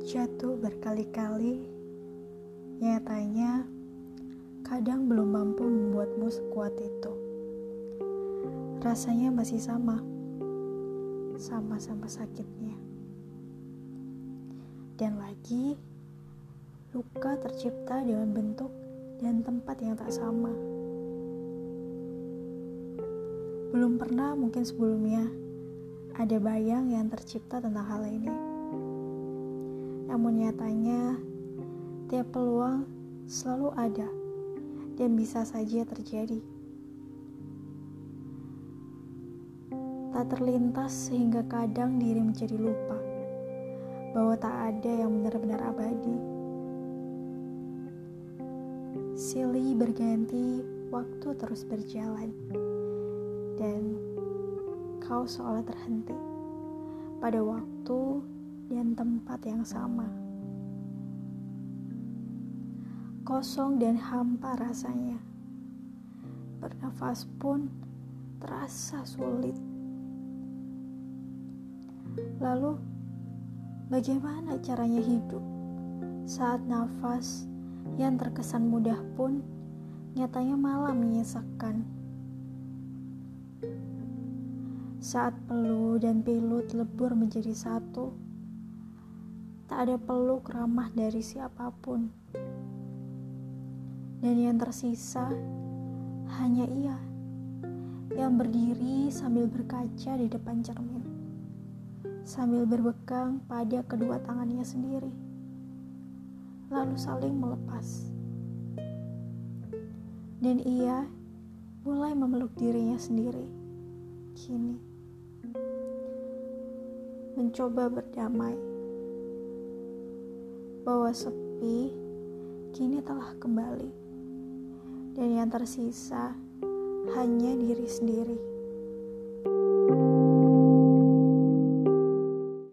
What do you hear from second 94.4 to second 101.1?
tersisa hanya ia yang berdiri sambil berkaca di depan cermin,